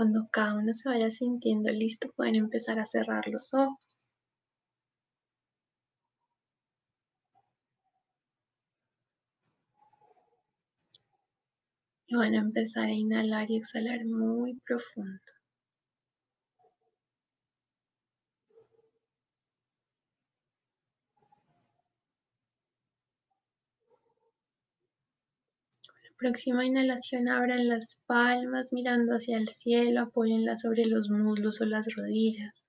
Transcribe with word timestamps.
Cuando 0.00 0.28
cada 0.32 0.54
uno 0.54 0.72
se 0.72 0.88
vaya 0.88 1.10
sintiendo 1.10 1.70
listo, 1.70 2.10
pueden 2.16 2.36
empezar 2.36 2.78
a 2.78 2.86
cerrar 2.86 3.28
los 3.28 3.52
ojos. 3.52 4.08
Y 12.06 12.16
van 12.16 12.32
a 12.32 12.38
empezar 12.38 12.84
a 12.84 12.92
inhalar 12.92 13.50
y 13.50 13.58
exhalar 13.58 14.06
muy 14.06 14.58
profundo. 14.64 15.20
Próxima 26.20 26.64
inhalación, 26.64 27.26
abran 27.26 27.66
las 27.66 27.98
palmas 28.06 28.72
mirando 28.72 29.14
hacia 29.14 29.38
el 29.38 29.48
cielo, 29.48 30.02
apóyenlas 30.02 30.60
sobre 30.60 30.84
los 30.86 31.10
muslos 31.10 31.60
o 31.60 31.64
las 31.64 31.92
rodillas. 31.96 32.64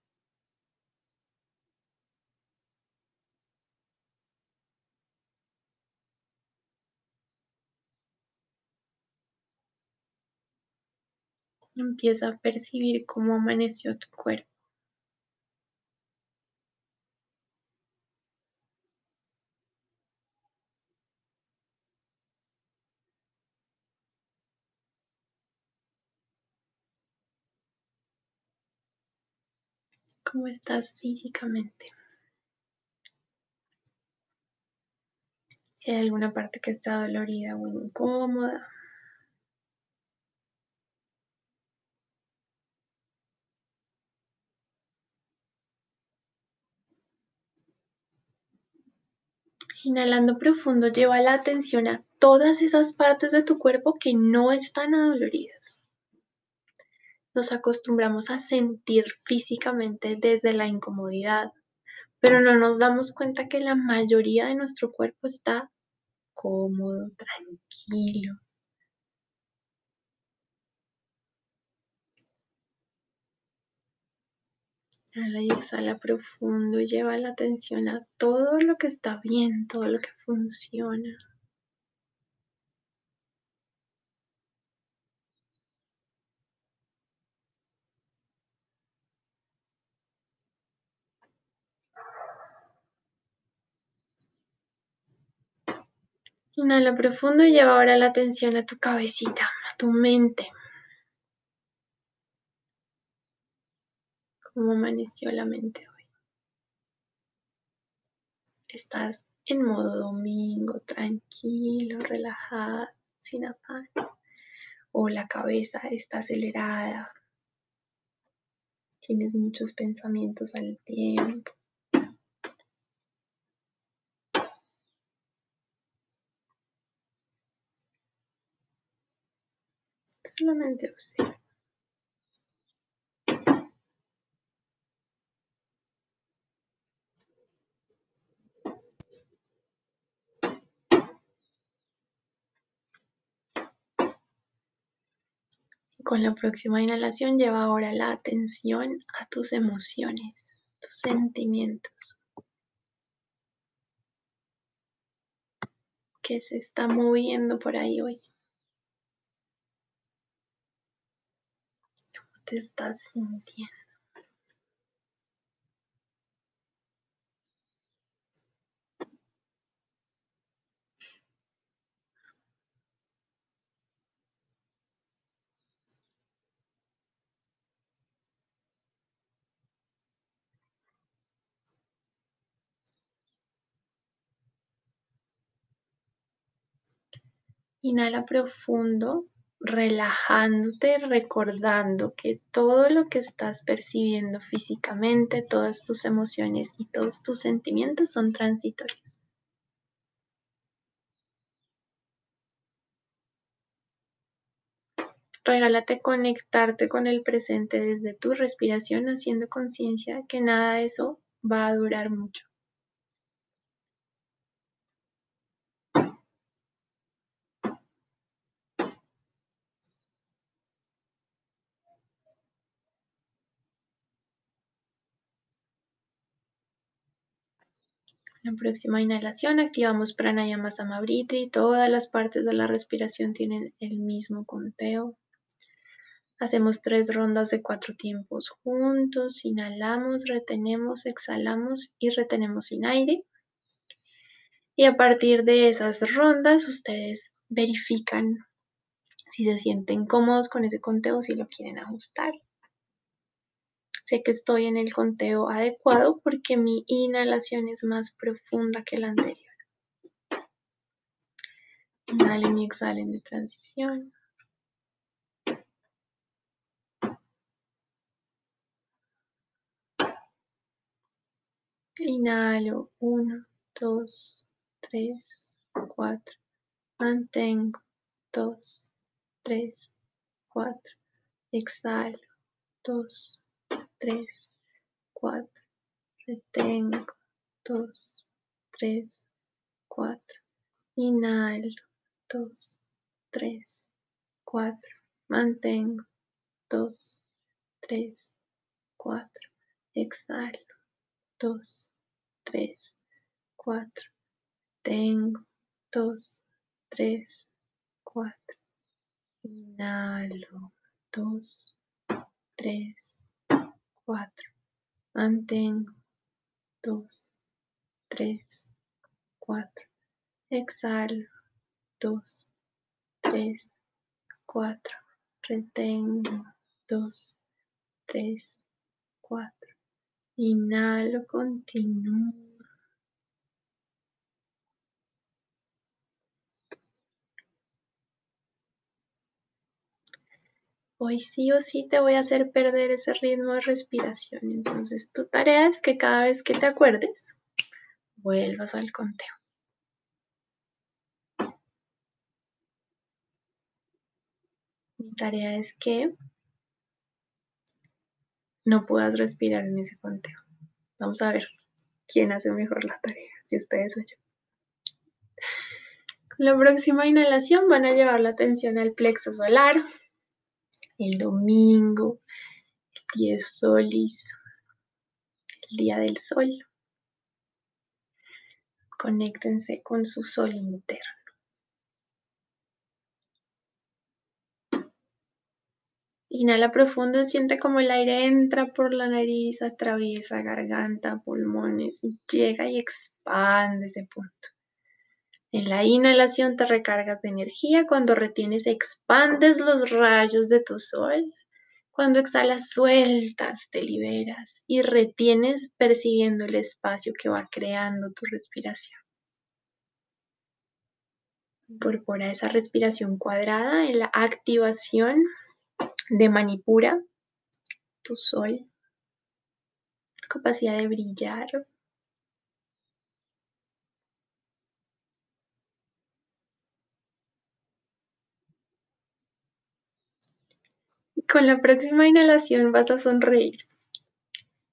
Empieza 11.76 12.30
a 12.30 12.38
percibir 12.38 13.06
cómo 13.06 13.36
amaneció 13.36 13.98
tu 13.98 14.08
cuerpo. 14.10 14.51
Cómo 30.32 30.48
estás 30.48 30.94
físicamente. 30.94 31.86
Si 35.80 35.92
hay 35.92 35.98
alguna 35.98 36.32
parte 36.34 36.60
que 36.62 36.72
está 36.72 37.02
dolorida 37.02 37.58
o 37.58 37.68
incómoda. 37.68 38.68
Inhalando 49.84 50.38
profundo, 50.38 50.88
lleva 50.90 51.20
la 51.22 51.34
atención 51.34 51.88
a 51.88 52.04
todas 52.20 52.62
esas 52.62 52.94
partes 52.94 53.32
de 53.32 53.44
tu 53.44 53.58
cuerpo 53.58 53.96
que 54.00 54.14
no 54.14 54.52
están 54.52 54.94
adoloridas 54.94 55.61
nos 57.34 57.52
acostumbramos 57.52 58.30
a 58.30 58.40
sentir 58.40 59.06
físicamente 59.26 60.18
desde 60.20 60.54
la 60.54 60.68
incomodidad, 60.68 61.52
pero 62.20 62.42
no 62.42 62.56
nos 62.56 62.80
damos 62.80 63.14
cuenta 63.14 63.48
que 63.48 63.60
la 63.60 63.76
mayoría 63.76 64.48
de 64.48 64.56
nuestro 64.56 64.92
cuerpo 64.92 65.28
está 65.28 65.72
cómodo, 66.34 67.10
tranquilo. 67.18 68.34
Inhala 75.14 75.42
y 75.42 75.52
exhala 75.52 75.98
profundo 75.98 76.80
lleva 76.82 77.18
la 77.18 77.30
atención 77.30 77.88
a 77.88 78.06
todo 78.18 78.60
lo 78.60 78.76
que 78.78 78.88
está 78.88 79.22
bien, 79.24 79.68
todo 79.68 79.86
lo 79.88 80.00
que 80.00 80.10
funciona. 80.26 81.18
Inhala 96.56 96.94
profundo 96.94 97.46
y 97.46 97.54
lleva 97.54 97.76
ahora 97.76 97.98
la 97.98 98.08
atención 98.08 98.58
a 98.58 98.66
tu 98.66 98.78
cabecita, 98.78 99.46
a 99.46 99.78
tu 99.78 99.90
mente. 99.90 100.52
¿Cómo 104.54 104.74
amaneció 104.74 105.32
la 105.32 105.46
mente 105.46 105.88
hoy? 105.88 106.04
Estás 108.68 109.24
en 109.46 109.64
modo 109.64 109.98
domingo, 109.98 110.80
tranquilo, 110.80 112.00
relajado, 112.00 112.88
sin 113.18 113.46
afán. 113.46 113.88
O 114.92 115.08
la 115.08 115.30
cabeza 115.30 115.80
está 115.90 116.20
acelerada. 116.20 117.14
Tienes 119.00 119.34
muchos 119.36 119.72
pensamientos 119.72 120.54
al 120.56 120.78
tiempo. 120.84 121.54
Solamente 130.38 130.92
usted. 130.96 131.26
Con 146.04 146.24
la 146.24 146.34
próxima 146.34 146.82
inhalación 146.82 147.38
lleva 147.38 147.64
ahora 147.64 147.94
la 147.94 148.12
atención 148.12 149.00
a 149.20 149.28
tus 149.28 149.54
emociones, 149.54 150.60
tus 150.80 150.98
sentimientos. 150.98 152.18
¿Qué 156.24 156.42
se 156.42 156.58
está 156.58 156.88
moviendo 156.88 157.60
por 157.60 157.78
ahí 157.78 158.02
hoy? 158.02 158.22
Te 162.52 162.58
estás 162.58 163.00
sintiendo. 163.14 163.72
Inhala 187.82 188.26
profundo 188.26 189.31
relajándote, 189.62 190.98
recordando 190.98 192.14
que 192.16 192.42
todo 192.52 192.90
lo 192.90 193.08
que 193.10 193.20
estás 193.20 193.64
percibiendo 193.64 194.42
físicamente, 194.42 195.44
todas 195.44 195.84
tus 195.84 196.06
emociones 196.06 196.72
y 196.78 196.86
todos 196.86 197.22
tus 197.24 197.40
sentimientos 197.40 198.12
son 198.12 198.34
transitorios. 198.34 199.20
Regálate 205.44 206.02
conectarte 206.02 206.88
con 206.88 207.08
el 207.08 207.24
presente 207.24 207.80
desde 207.80 208.14
tu 208.14 208.34
respiración, 208.34 209.08
haciendo 209.08 209.48
conciencia 209.48 210.24
que 210.28 210.40
nada 210.40 210.76
de 210.76 210.84
eso 210.86 211.20
va 211.44 211.68
a 211.68 211.76
durar 211.76 212.12
mucho. 212.12 212.51
La 228.44 228.54
próxima 228.54 229.02
inhalación 229.02 229.60
activamos 229.60 230.14
Pranayama 230.14 230.72
Samabritri. 230.72 231.50
Todas 231.50 231.90
las 231.90 232.08
partes 232.08 232.44
de 232.44 232.54
la 232.54 232.66
respiración 232.66 233.34
tienen 233.34 233.76
el 233.80 234.00
mismo 234.00 234.46
conteo. 234.46 235.16
Hacemos 236.40 236.82
tres 236.82 237.14
rondas 237.14 237.52
de 237.52 237.62
cuatro 237.62 237.94
tiempos 237.94 238.50
juntos. 238.50 239.46
Inhalamos, 239.46 240.24
retenemos, 240.28 241.06
exhalamos 241.06 241.94
y 242.00 242.10
retenemos 242.10 242.66
sin 242.66 242.86
aire. 242.86 243.24
Y 244.76 244.86
a 244.86 244.98
partir 244.98 245.44
de 245.44 245.70
esas 245.70 246.16
rondas 246.16 246.68
ustedes 246.68 247.32
verifican 247.48 248.38
si 249.30 249.46
se 249.46 249.60
sienten 249.60 250.08
cómodos 250.08 250.50
con 250.50 250.66
ese 250.66 250.82
conteo, 250.82 251.22
si 251.22 251.36
lo 251.36 251.46
quieren 251.46 251.78
ajustar 251.78 252.32
sé 254.12 254.24
que 254.24 254.32
estoy 254.32 254.66
en 254.66 254.76
el 254.76 254.94
conteo 254.94 255.50
adecuado 255.50 256.20
porque 256.22 256.58
mi 256.58 256.84
inhalación 256.88 257.70
es 257.70 257.86
más 257.86 258.12
profunda 258.12 258.84
que 258.84 258.98
la 258.98 259.08
anterior. 259.08 259.56
Inhalen 262.08 262.60
y 262.60 262.66
exhalen 262.66 263.12
de 263.14 263.22
transición. 263.22 264.12
Inhalo 271.98 272.92
1, 273.00 273.46
2, 273.80 274.46
3, 274.82 275.54
4. 275.88 276.36
Mantengo 277.00 277.80
2, 278.34 278.90
3, 279.44 279.94
4. 280.50 280.82
Exhalo 281.54 282.20
2, 282.84 283.38
3 283.38 283.41
tres, 284.02 284.52
cuatro. 285.14 285.62
Retengo. 286.26 287.06
Dos, 287.64 288.26
tres, 288.72 289.28
cuatro. 289.88 290.40
Inhalo. 290.96 291.70
Dos, 292.28 292.80
tres, 293.30 293.88
cuatro. 294.44 294.90
Mantengo. 295.28 296.04
Dos, 296.68 297.20
tres, 297.80 298.32
cuatro. 298.98 299.50
Exhalo. 299.94 300.58
Dos, 301.40 301.88
tres, 302.44 302.96
cuatro. 303.56 304.10
Tengo. 304.82 305.46
Dos, 305.92 306.42
tres, 306.90 307.48
cuatro. 308.04 308.58
Inhalo. 309.44 310.74
Dos, 311.12 311.76
tres, 312.56 313.21
cuatro. 314.12 314.52
Mantengo. 315.14 315.94
Dos, 316.84 317.32
tres, 318.10 318.68
cuatro. 319.40 319.86
Exhalo. 320.50 321.30
Dos, 321.98 322.46
tres, 323.22 323.70
cuatro. 324.46 324.94
Retengo. 325.48 326.44
Dos, 326.90 327.38
tres, 328.06 328.60
cuatro. 329.22 329.74
Inhalo, 330.36 331.26
continúo. 331.26 332.51
Hoy 341.04 341.18
sí 341.18 341.52
o 341.52 341.60
sí 341.60 341.88
te 341.90 342.00
voy 342.00 342.14
a 342.14 342.20
hacer 342.20 342.52
perder 342.52 342.92
ese 342.92 343.16
ritmo 343.16 343.56
de 343.56 343.62
respiración. 343.62 344.42
Entonces 344.44 345.12
tu 345.12 345.26
tarea 345.26 345.66
es 345.66 345.82
que 345.82 345.98
cada 345.98 346.26
vez 346.26 346.44
que 346.44 346.54
te 346.54 346.68
acuerdes, 346.68 347.26
vuelvas 348.18 348.76
al 348.76 348.92
conteo. 348.92 349.34
Mi 355.00 355.10
tarea 355.16 355.58
es 355.58 355.74
que 355.74 356.14
no 358.64 358.86
puedas 358.86 359.18
respirar 359.18 359.66
en 359.66 359.80
ese 359.80 359.98
conteo. 359.98 360.38
Vamos 361.00 361.20
a 361.24 361.34
ver 361.34 361.48
quién 362.06 362.32
hace 362.32 362.52
mejor 362.52 362.84
la 362.84 363.00
tarea, 363.02 363.32
si 363.44 363.58
ustedes 363.58 363.98
o 363.98 364.02
yo. 364.02 364.18
Con 366.38 366.46
la 366.46 366.56
próxima 366.56 367.08
inhalación 367.08 367.68
van 367.70 367.86
a 367.86 367.94
llevar 367.94 368.20
la 368.20 368.30
atención 368.30 368.78
al 368.78 368.94
plexo 368.94 369.34
solar, 369.34 369.78
el 370.98 371.18
domingo, 371.18 372.22
el 372.94 373.20
10 373.20 373.46
solis, 373.48 374.32
el 375.70 375.78
día 375.78 375.98
del 375.98 376.18
sol. 376.18 376.50
Conéctense 378.98 379.82
con 379.84 380.06
su 380.06 380.24
sol 380.24 380.54
interno. 380.54 381.22
Inhala 386.34 386.72
profundo, 386.72 387.26
siente 387.26 387.60
como 387.60 387.82
el 387.82 387.92
aire 387.92 388.26
entra 388.26 388.68
por 388.68 388.94
la 388.94 389.10
nariz, 389.10 389.62
atraviesa 389.62 390.42
garganta, 390.42 391.22
pulmones 391.26 392.06
y 392.06 392.20
llega 392.32 392.70
y 392.70 392.80
expande 392.80 393.88
ese 393.88 394.08
punto. 394.14 394.50
En 395.52 395.68
la 395.68 395.84
inhalación 395.84 396.56
te 396.56 396.66
recargas 396.66 397.22
de 397.22 397.30
energía, 397.30 397.86
cuando 397.86 398.16
retienes 398.16 398.68
expandes 398.68 399.60
los 399.60 399.90
rayos 399.90 400.48
de 400.48 400.64
tu 400.64 400.80
sol. 400.80 401.34
Cuando 401.92 402.20
exhalas 402.20 402.70
sueltas, 402.70 403.70
te 403.70 403.82
liberas 403.82 404.64
y 404.66 404.82
retienes 404.82 405.70
percibiendo 405.78 406.46
el 406.46 406.56
espacio 406.56 407.12
que 407.22 407.28
va 407.28 407.50
creando 407.52 408.12
tu 408.14 408.26
respiración. 408.32 408.98
Incorpora 411.68 412.32
esa 412.32 412.48
respiración 412.48 413.18
cuadrada 413.18 413.86
en 413.90 414.00
la 414.00 414.10
activación 414.14 415.22
de 416.10 416.30
Manipura, 416.30 417.02
tu 418.04 418.16
sol, 418.16 418.70
capacidad 420.30 420.78
de 420.78 420.88
brillar, 420.88 421.48
Con 431.32 431.48
la 431.48 431.62
próxima 431.62 432.10
inhalación 432.10 432.74
vas 432.74 432.92
a 432.92 432.98
sonreír. 432.98 433.66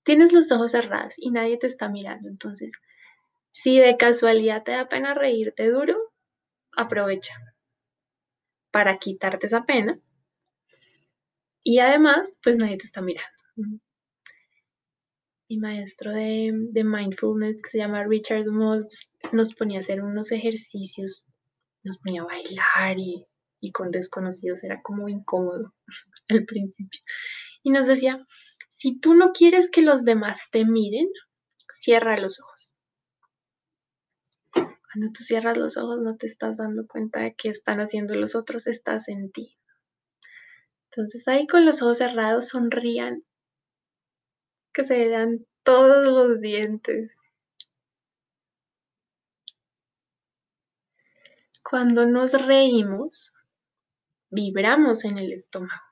Tienes 0.02 0.32
los 0.32 0.50
ojos 0.50 0.72
cerrados 0.72 1.14
y 1.16 1.30
nadie 1.30 1.56
te 1.56 1.68
está 1.68 1.88
mirando, 1.88 2.28
entonces, 2.28 2.72
si 3.52 3.78
de 3.78 3.96
casualidad 3.96 4.64
te 4.64 4.72
da 4.72 4.88
pena 4.88 5.14
reírte 5.14 5.70
duro, 5.70 5.96
aprovecha 6.72 7.36
para 8.72 8.98
quitarte 8.98 9.46
esa 9.46 9.64
pena. 9.66 10.00
Y 11.62 11.78
además, 11.78 12.34
pues 12.42 12.56
nadie 12.56 12.76
te 12.76 12.86
está 12.86 13.02
mirando. 13.02 13.30
Mi 15.48 15.58
maestro 15.58 16.12
de, 16.12 16.52
mindfulness, 16.84 17.62
que 17.62 17.70
se 17.70 17.78
llama 17.78 18.02
Richard 18.02 18.46
Moss, 18.46 19.08
nos 19.30 19.54
ponía 19.54 19.78
a 19.78 19.82
hacer 19.82 20.02
unos 20.02 20.32
ejercicios, 20.32 21.24
nos 21.84 21.98
ponía 21.98 22.22
a 22.22 22.26
bailar 22.26 22.98
y 22.98 23.26
y 23.60 23.72
con 23.72 23.90
desconocidos 23.90 24.64
era 24.64 24.82
como 24.82 25.08
incómodo 25.08 25.74
al 26.28 26.44
principio. 26.44 27.00
Y 27.62 27.70
nos 27.70 27.86
decía, 27.86 28.24
si 28.68 28.98
tú 28.98 29.14
no 29.14 29.32
quieres 29.32 29.70
que 29.70 29.82
los 29.82 30.04
demás 30.04 30.42
te 30.50 30.64
miren, 30.64 31.08
cierra 31.72 32.18
los 32.18 32.40
ojos. 32.40 32.74
Cuando 34.52 35.12
tú 35.12 35.22
cierras 35.22 35.58
los 35.58 35.76
ojos 35.76 36.00
no 36.00 36.16
te 36.16 36.26
estás 36.26 36.56
dando 36.56 36.86
cuenta 36.86 37.20
de 37.20 37.34
qué 37.34 37.50
están 37.50 37.80
haciendo 37.80 38.14
los 38.14 38.34
otros, 38.34 38.66
estás 38.66 39.08
en 39.08 39.30
ti. 39.30 39.58
Entonces 40.90 41.28
ahí 41.28 41.46
con 41.46 41.66
los 41.66 41.82
ojos 41.82 41.98
cerrados 41.98 42.48
sonrían, 42.48 43.22
que 44.72 44.84
se 44.84 44.96
vean 45.08 45.46
todos 45.62 46.04
los 46.04 46.40
dientes. 46.40 47.16
Cuando 51.62 52.06
nos 52.06 52.32
reímos, 52.32 53.32
vibramos 54.30 55.04
en 55.04 55.18
el 55.18 55.32
estómago. 55.32 55.82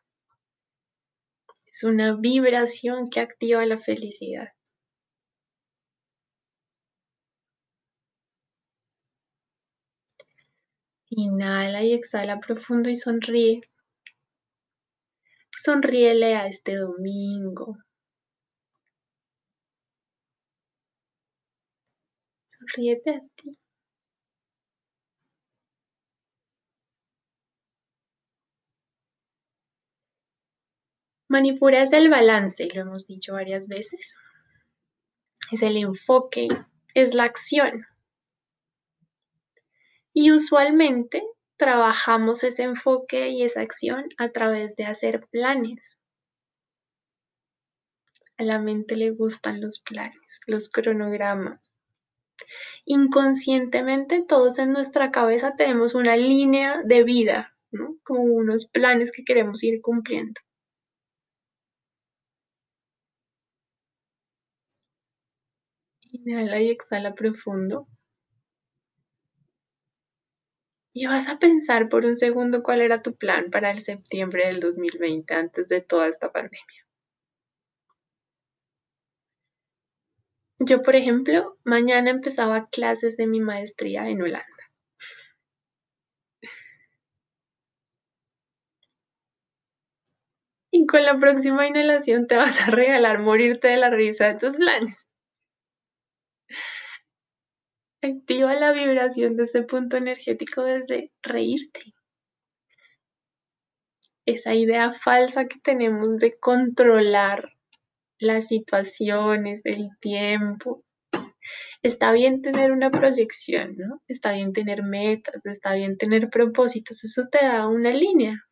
Es 1.67 1.85
una 1.85 2.17
vibración 2.17 3.09
que 3.11 3.21
activa 3.21 3.65
la 3.67 3.79
felicidad. 3.79 4.49
Inhala 11.11 11.83
y 11.83 11.93
exhala 11.93 12.41
profundo 12.41 12.89
y 12.89 12.95
sonríe. 12.95 13.61
Sonríele 15.57 16.35
a 16.37 16.47
este 16.47 16.77
domingo. 16.77 17.77
Sonríete 22.49 23.11
a 23.11 23.21
ti. 23.37 23.57
Manipura 31.37 31.83
es 31.83 31.93
el 31.93 32.09
balance, 32.09 32.67
lo 32.73 32.81
hemos 32.81 33.07
dicho 33.07 33.35
varias 33.35 33.69
veces. 33.69 34.17
Es 35.53 35.63
el 35.63 35.77
enfoque, 35.77 36.49
es 36.95 37.13
la 37.13 37.25
acción. 37.25 37.87
Y 40.15 40.33
usualmente 40.33 41.23
trabajamos 41.59 42.43
ese 42.43 42.63
enfoque 42.63 43.29
y 43.29 43.43
esa 43.43 43.61
acción 43.61 44.07
a 44.17 44.31
través 44.31 44.77
de 44.77 44.87
hacer 44.87 45.27
planes. 45.31 45.99
A 48.39 48.43
la 48.43 48.59
mente 48.59 48.97
le 48.97 49.11
gustan 49.11 49.61
los 49.61 49.81
planes, 49.81 50.41
los 50.47 50.71
cronogramas. 50.71 51.75
Inconscientemente 52.87 54.25
todos 54.27 54.59
en 54.59 54.73
nuestra 54.73 55.11
cabeza 55.11 55.55
tenemos 55.55 55.95
una 55.95 56.17
línea 56.17 56.81
de 56.83 57.05
vida, 57.05 57.55
como 58.05 58.23
unos 58.23 58.65
planes 58.65 59.13
que 59.13 59.23
queremos 59.23 59.63
ir 59.63 59.83
cumpliendo. 59.83 60.41
Inhala 66.27 66.61
y 66.61 66.69
exhala 66.69 67.15
profundo. 67.15 67.87
Y 70.93 71.07
vas 71.07 71.29
a 71.29 71.39
pensar 71.39 71.89
por 71.89 72.05
un 72.05 72.17
segundo 72.17 72.65
cuál 72.65 72.81
era 72.81 73.01
tu 73.01 73.15
plan 73.15 73.53
para 73.53 73.71
el 73.71 73.79
septiembre 73.79 74.49
del 74.49 74.59
2020 74.59 75.33
antes 75.33 75.69
de 75.69 75.81
toda 75.81 76.09
esta 76.09 76.33
pandemia. 76.33 76.87
Yo, 80.59 80.83
por 80.83 80.95
ejemplo, 80.97 81.57
mañana 81.65 82.11
empezaba 82.11 82.69
clases 82.69 83.17
de 83.17 83.27
mi 83.27 83.41
maestría 83.41 84.07
en 84.11 84.21
Holanda. 84.21 84.45
Y 90.71 90.87
con 90.87 91.05
la 91.05 91.19
próxima 91.19 91.67
inhalación 91.67 92.29
te 92.29 92.37
vas 92.37 92.61
a 92.63 92.71
regalar 92.71 93.19
morirte 93.19 93.67
de 93.67 93.79
la 93.79 93.91
risa 93.91 94.27
de 94.29 94.39
tus 94.39 94.55
planes. 94.55 95.06
Activa 98.03 98.55
la 98.55 98.73
vibración 98.73 99.37
de 99.37 99.45
ese 99.45 99.63
punto 99.63 99.97
energético 99.97 100.63
desde 100.63 101.13
reírte. 101.23 101.95
Esa 104.27 104.55
idea 104.55 104.93
falsa 104.93 105.47
que 105.47 105.59
tenemos 105.61 106.19
de 106.19 106.39
controlar 106.39 107.57
las 108.19 108.49
situaciones, 108.49 109.63
el 109.65 109.89
tiempo. 110.01 110.85
Está 111.83 112.13
bien 112.13 112.43
tener 112.43 112.73
una 112.73 112.91
proyección, 112.91 113.77
¿no? 113.77 114.03
Está 114.09 114.33
bien 114.33 114.53
tener 114.53 114.83
metas, 114.83 115.47
está 115.47 115.75
bien 115.75 115.97
tener 115.97 116.29
propósitos, 116.29 117.05
eso 117.05 117.23
te 117.31 117.45
da 117.45 117.69
una 117.69 117.91
línea. 117.91 118.43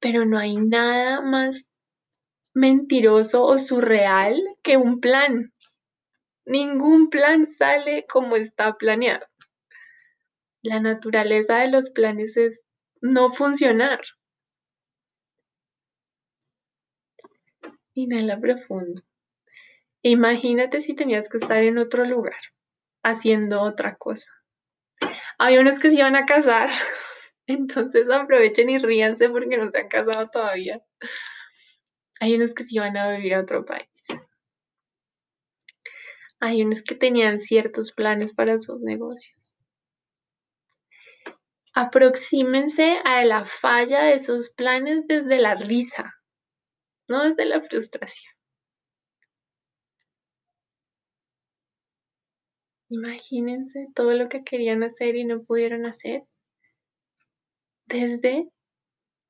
Pero 0.00 0.24
no 0.24 0.38
hay 0.38 0.56
nada 0.56 1.20
más 1.20 1.70
mentiroso 2.54 3.42
o 3.44 3.58
surreal 3.58 4.40
que 4.62 4.76
un 4.76 5.00
plan. 5.00 5.52
Ningún 6.46 7.08
plan 7.08 7.46
sale 7.46 8.06
como 8.06 8.36
está 8.36 8.76
planeado. 8.76 9.26
La 10.62 10.80
naturaleza 10.80 11.56
de 11.56 11.68
los 11.68 11.90
planes 11.90 12.36
es 12.36 12.64
no 13.00 13.30
funcionar. 13.30 14.00
Inhala 17.94 18.40
profundo. 18.40 19.02
Imagínate 20.02 20.80
si 20.80 20.94
tenías 20.94 21.28
que 21.28 21.38
estar 21.38 21.58
en 21.58 21.78
otro 21.78 22.04
lugar, 22.04 22.40
haciendo 23.02 23.62
otra 23.62 23.96
cosa. 23.96 24.30
Hay 25.38 25.56
unos 25.56 25.78
que 25.78 25.90
se 25.90 25.96
iban 25.96 26.16
a 26.16 26.26
casar, 26.26 26.68
entonces 27.46 28.10
aprovechen 28.10 28.68
y 28.68 28.78
ríanse 28.78 29.30
porque 29.30 29.56
no 29.56 29.70
se 29.70 29.78
han 29.78 29.88
casado 29.88 30.28
todavía. 30.28 30.82
Hay 32.20 32.34
unos 32.34 32.54
que 32.54 32.64
se 32.64 32.76
iban 32.76 32.96
a 32.96 33.12
vivir 33.12 33.34
a 33.34 33.40
otro 33.40 33.64
país. 33.64 33.88
Hay 36.46 36.62
unos 36.62 36.82
que 36.82 36.94
tenían 36.94 37.38
ciertos 37.38 37.92
planes 37.92 38.34
para 38.34 38.58
sus 38.58 38.78
negocios. 38.82 39.50
Aproxímense 41.72 42.98
a 43.02 43.24
la 43.24 43.46
falla 43.46 44.02
de 44.02 44.12
esos 44.12 44.50
planes 44.50 45.06
desde 45.08 45.40
la 45.40 45.54
risa, 45.54 46.12
no 47.08 47.24
desde 47.24 47.46
la 47.46 47.62
frustración. 47.62 48.34
Imagínense 52.90 53.88
todo 53.94 54.12
lo 54.12 54.28
que 54.28 54.44
querían 54.44 54.82
hacer 54.82 55.16
y 55.16 55.24
no 55.24 55.44
pudieron 55.44 55.86
hacer 55.86 56.24
desde 57.86 58.50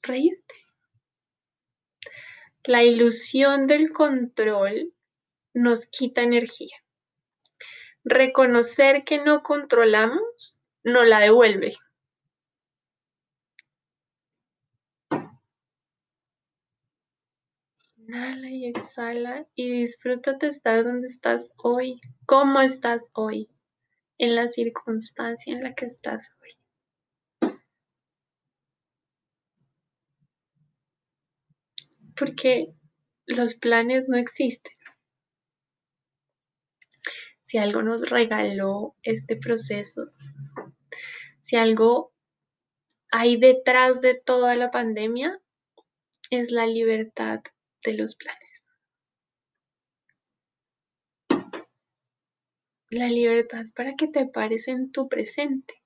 reírte. 0.02 0.54
La 2.64 2.82
ilusión 2.82 3.68
del 3.68 3.92
control 3.92 4.92
nos 5.54 5.86
quita 5.86 6.22
energía. 6.22 6.83
Reconocer 8.04 9.04
que 9.04 9.18
no 9.24 9.42
controlamos 9.42 10.58
no 10.82 11.04
la 11.04 11.20
devuelve. 11.20 11.74
Inhala 17.96 18.50
y 18.50 18.66
exhala 18.66 19.46
y 19.54 19.80
disfrútate 19.80 20.48
estar 20.48 20.84
donde 20.84 21.06
estás 21.08 21.52
hoy, 21.56 21.98
cómo 22.26 22.60
estás 22.60 23.08
hoy, 23.14 23.48
en 24.18 24.34
la 24.34 24.48
circunstancia 24.48 25.54
en 25.54 25.62
la 25.62 25.74
que 25.74 25.86
estás 25.86 26.30
hoy. 26.42 26.50
Porque 32.14 32.74
los 33.24 33.54
planes 33.54 34.06
no 34.08 34.18
existen. 34.18 34.74
Si 37.44 37.58
algo 37.58 37.82
nos 37.82 38.08
regaló 38.08 38.96
este 39.02 39.36
proceso, 39.36 40.10
si 41.42 41.56
algo 41.56 42.12
hay 43.10 43.36
detrás 43.36 44.00
de 44.00 44.14
toda 44.14 44.56
la 44.56 44.70
pandemia, 44.70 45.40
es 46.30 46.50
la 46.50 46.66
libertad 46.66 47.40
de 47.84 47.94
los 47.94 48.16
planes. 48.16 48.62
La 52.90 53.08
libertad 53.08 53.66
para 53.74 53.94
que 53.94 54.08
te 54.08 54.26
pares 54.26 54.68
en 54.68 54.90
tu 54.90 55.08
presente. 55.08 55.82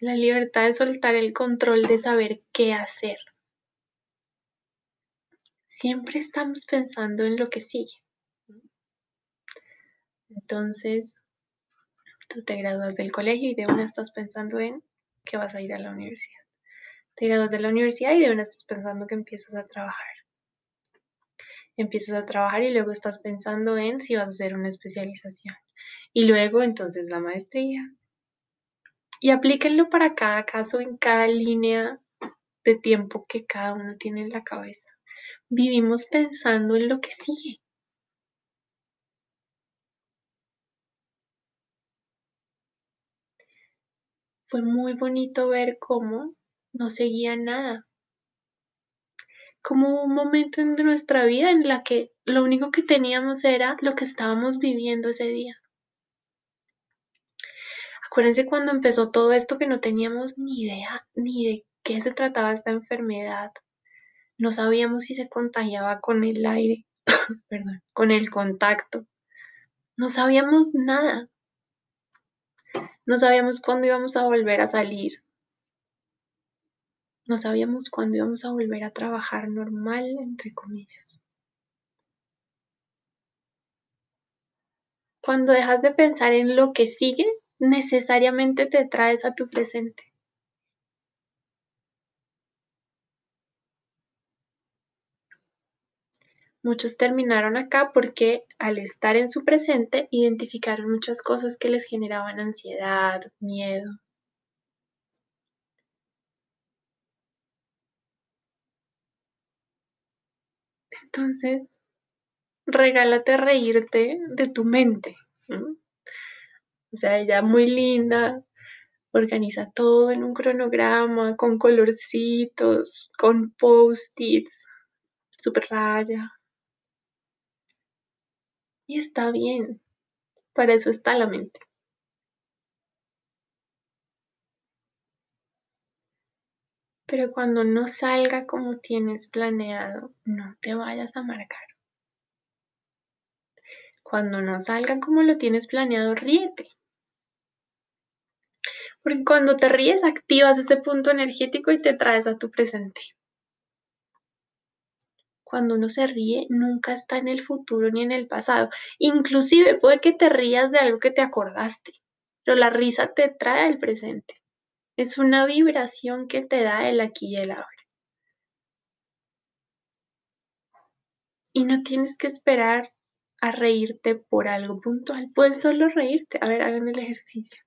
La 0.00 0.14
libertad 0.14 0.64
de 0.64 0.72
soltar 0.72 1.14
el 1.14 1.34
control 1.34 1.82
de 1.82 1.98
saber 1.98 2.42
qué 2.52 2.72
hacer. 2.72 3.18
Siempre 5.70 6.18
estamos 6.18 6.66
pensando 6.66 7.24
en 7.24 7.36
lo 7.36 7.48
que 7.48 7.60
sigue. 7.60 8.02
Entonces, 10.28 11.14
tú 12.28 12.42
te 12.44 12.56
gradúas 12.56 12.96
del 12.96 13.12
colegio 13.12 13.50
y 13.50 13.54
de 13.54 13.66
una 13.66 13.84
estás 13.84 14.10
pensando 14.10 14.58
en 14.58 14.82
que 15.24 15.36
vas 15.36 15.54
a 15.54 15.60
ir 15.60 15.72
a 15.72 15.78
la 15.78 15.90
universidad 15.90 16.40
te 17.20 17.26
gradúas 17.26 17.50
de 17.50 17.60
la 17.60 17.68
universidad 17.68 18.14
y 18.14 18.20
de 18.20 18.32
una 18.32 18.42
estás 18.42 18.64
pensando 18.64 19.06
que 19.06 19.14
empiezas 19.14 19.54
a 19.54 19.66
trabajar. 19.66 20.06
Empiezas 21.76 22.14
a 22.14 22.24
trabajar 22.24 22.62
y 22.62 22.72
luego 22.72 22.92
estás 22.92 23.18
pensando 23.18 23.76
en 23.76 24.00
si 24.00 24.16
vas 24.16 24.26
a 24.26 24.30
hacer 24.30 24.54
una 24.54 24.68
especialización. 24.68 25.54
Y 26.14 26.24
luego 26.24 26.62
entonces 26.62 27.04
la 27.08 27.20
maestría. 27.20 27.82
Y 29.20 29.30
aplíquenlo 29.30 29.90
para 29.90 30.14
cada 30.14 30.46
caso 30.46 30.80
en 30.80 30.96
cada 30.96 31.26
línea 31.26 32.00
de 32.64 32.74
tiempo 32.76 33.26
que 33.28 33.44
cada 33.44 33.74
uno 33.74 33.96
tiene 33.98 34.22
en 34.22 34.30
la 34.30 34.42
cabeza. 34.42 34.88
Vivimos 35.52 36.06
pensando 36.06 36.76
en 36.76 36.88
lo 36.88 37.00
que 37.00 37.10
sigue. 37.10 37.60
Fue 44.46 44.62
muy 44.62 44.94
bonito 44.94 45.48
ver 45.48 45.78
cómo 45.80 46.36
no 46.72 46.88
seguía 46.88 47.34
nada. 47.34 47.88
Como 49.60 50.04
un 50.04 50.14
momento 50.14 50.60
en 50.60 50.76
nuestra 50.76 51.24
vida 51.24 51.50
en 51.50 51.66
la 51.66 51.82
que 51.82 52.12
lo 52.24 52.44
único 52.44 52.70
que 52.70 52.84
teníamos 52.84 53.44
era 53.44 53.76
lo 53.80 53.96
que 53.96 54.04
estábamos 54.04 54.58
viviendo 54.58 55.08
ese 55.08 55.26
día. 55.26 55.56
Acuérdense 58.06 58.46
cuando 58.46 58.70
empezó 58.70 59.10
todo 59.10 59.32
esto 59.32 59.58
que 59.58 59.66
no 59.66 59.80
teníamos 59.80 60.38
ni 60.38 60.62
idea 60.62 61.08
ni 61.14 61.46
de 61.46 61.66
qué 61.82 62.00
se 62.00 62.12
trataba 62.12 62.52
esta 62.52 62.70
enfermedad. 62.70 63.50
No 64.40 64.52
sabíamos 64.52 65.04
si 65.04 65.14
se 65.14 65.28
contagiaba 65.28 66.00
con 66.00 66.24
el 66.24 66.46
aire, 66.46 66.86
perdón, 67.48 67.82
con 67.92 68.10
el 68.10 68.30
contacto. 68.30 69.04
No 69.98 70.08
sabíamos 70.08 70.74
nada. 70.74 71.28
No 73.04 73.18
sabíamos 73.18 73.60
cuándo 73.60 73.86
íbamos 73.86 74.16
a 74.16 74.24
volver 74.24 74.62
a 74.62 74.66
salir. 74.66 75.22
No 77.26 77.36
sabíamos 77.36 77.90
cuándo 77.90 78.16
íbamos 78.16 78.46
a 78.46 78.52
volver 78.52 78.82
a 78.84 78.92
trabajar 78.92 79.46
normal, 79.50 80.06
entre 80.22 80.54
comillas. 80.54 81.20
Cuando 85.20 85.52
dejas 85.52 85.82
de 85.82 85.92
pensar 85.92 86.32
en 86.32 86.56
lo 86.56 86.72
que 86.72 86.86
sigue, 86.86 87.26
necesariamente 87.58 88.64
te 88.64 88.88
traes 88.88 89.26
a 89.26 89.34
tu 89.34 89.50
presente. 89.50 90.09
Muchos 96.62 96.96
terminaron 96.96 97.58
acá 97.58 97.90
porque 97.92 98.44
al 98.58 98.78
estar 98.78 99.16
en 99.16 99.28
su 99.28 99.44
presente 99.44 100.08
identificaron 100.10 100.90
muchas 100.90 101.20
cosas 101.20 101.58
que 101.58 101.68
les 101.68 101.84
generaban 101.84 102.40
ansiedad, 102.40 103.20
miedo. 103.40 103.90
Entonces, 111.02 111.62
regálate 112.66 113.36
reírte 113.36 114.18
de 114.30 114.46
tu 114.48 114.64
mente. 114.64 115.16
O 116.92 116.96
sea, 116.96 117.18
ella 117.18 117.42
muy 117.42 117.68
linda, 117.68 118.42
organiza 119.12 119.70
todo 119.74 120.10
en 120.10 120.24
un 120.24 120.34
cronograma, 120.34 121.36
con 121.36 121.58
colorcitos, 121.58 123.10
con 123.18 123.52
post-its, 123.52 124.64
raya. 125.70 126.30
Y 128.90 128.98
está 128.98 129.30
bien, 129.30 129.80
para 130.52 130.74
eso 130.74 130.90
está 130.90 131.14
la 131.14 131.28
mente. 131.28 131.60
Pero 137.06 137.30
cuando 137.30 137.62
no 137.62 137.86
salga 137.86 138.46
como 138.46 138.78
tienes 138.78 139.28
planeado, 139.28 140.12
no 140.24 140.56
te 140.60 140.74
vayas 140.74 141.16
a 141.16 141.22
marcar. 141.22 141.62
Cuando 144.02 144.42
no 144.42 144.58
salga 144.58 144.98
como 144.98 145.22
lo 145.22 145.38
tienes 145.38 145.68
planeado, 145.68 146.16
ríete. 146.16 146.66
Porque 149.04 149.24
cuando 149.24 149.54
te 149.54 149.68
ríes, 149.68 150.02
activas 150.02 150.58
ese 150.58 150.78
punto 150.78 151.12
energético 151.12 151.70
y 151.70 151.80
te 151.80 151.94
traes 151.94 152.26
a 152.26 152.38
tu 152.38 152.50
presente. 152.50 153.00
Cuando 155.50 155.74
uno 155.74 155.88
se 155.88 156.06
ríe, 156.06 156.46
nunca 156.48 156.92
está 156.94 157.18
en 157.18 157.26
el 157.26 157.40
futuro 157.40 157.90
ni 157.90 158.02
en 158.02 158.12
el 158.12 158.28
pasado. 158.28 158.70
Inclusive 159.00 159.78
puede 159.80 159.98
que 159.98 160.12
te 160.12 160.28
rías 160.28 160.70
de 160.70 160.78
algo 160.78 161.00
que 161.00 161.10
te 161.10 161.22
acordaste, 161.22 161.92
pero 162.44 162.56
la 162.56 162.70
risa 162.70 163.14
te 163.14 163.30
trae 163.36 163.66
al 163.66 163.78
presente. 163.78 164.34
Es 164.96 165.18
una 165.18 165.46
vibración 165.46 166.28
que 166.28 166.42
te 166.42 166.62
da 166.62 166.88
el 166.88 167.00
aquí 167.00 167.34
y 167.34 167.36
el 167.36 167.50
ahora. 167.50 167.66
Y 171.52 171.64
no 171.64 171.82
tienes 171.82 172.16
que 172.16 172.28
esperar 172.28 172.92
a 173.40 173.50
reírte 173.50 174.14
por 174.14 174.46
algo 174.46 174.80
puntual. 174.80 175.32
Puedes 175.34 175.60
solo 175.60 175.88
reírte. 175.88 176.38
A 176.40 176.48
ver, 176.48 176.62
hagan 176.62 176.86
el 176.86 176.98
ejercicio. 177.00 177.64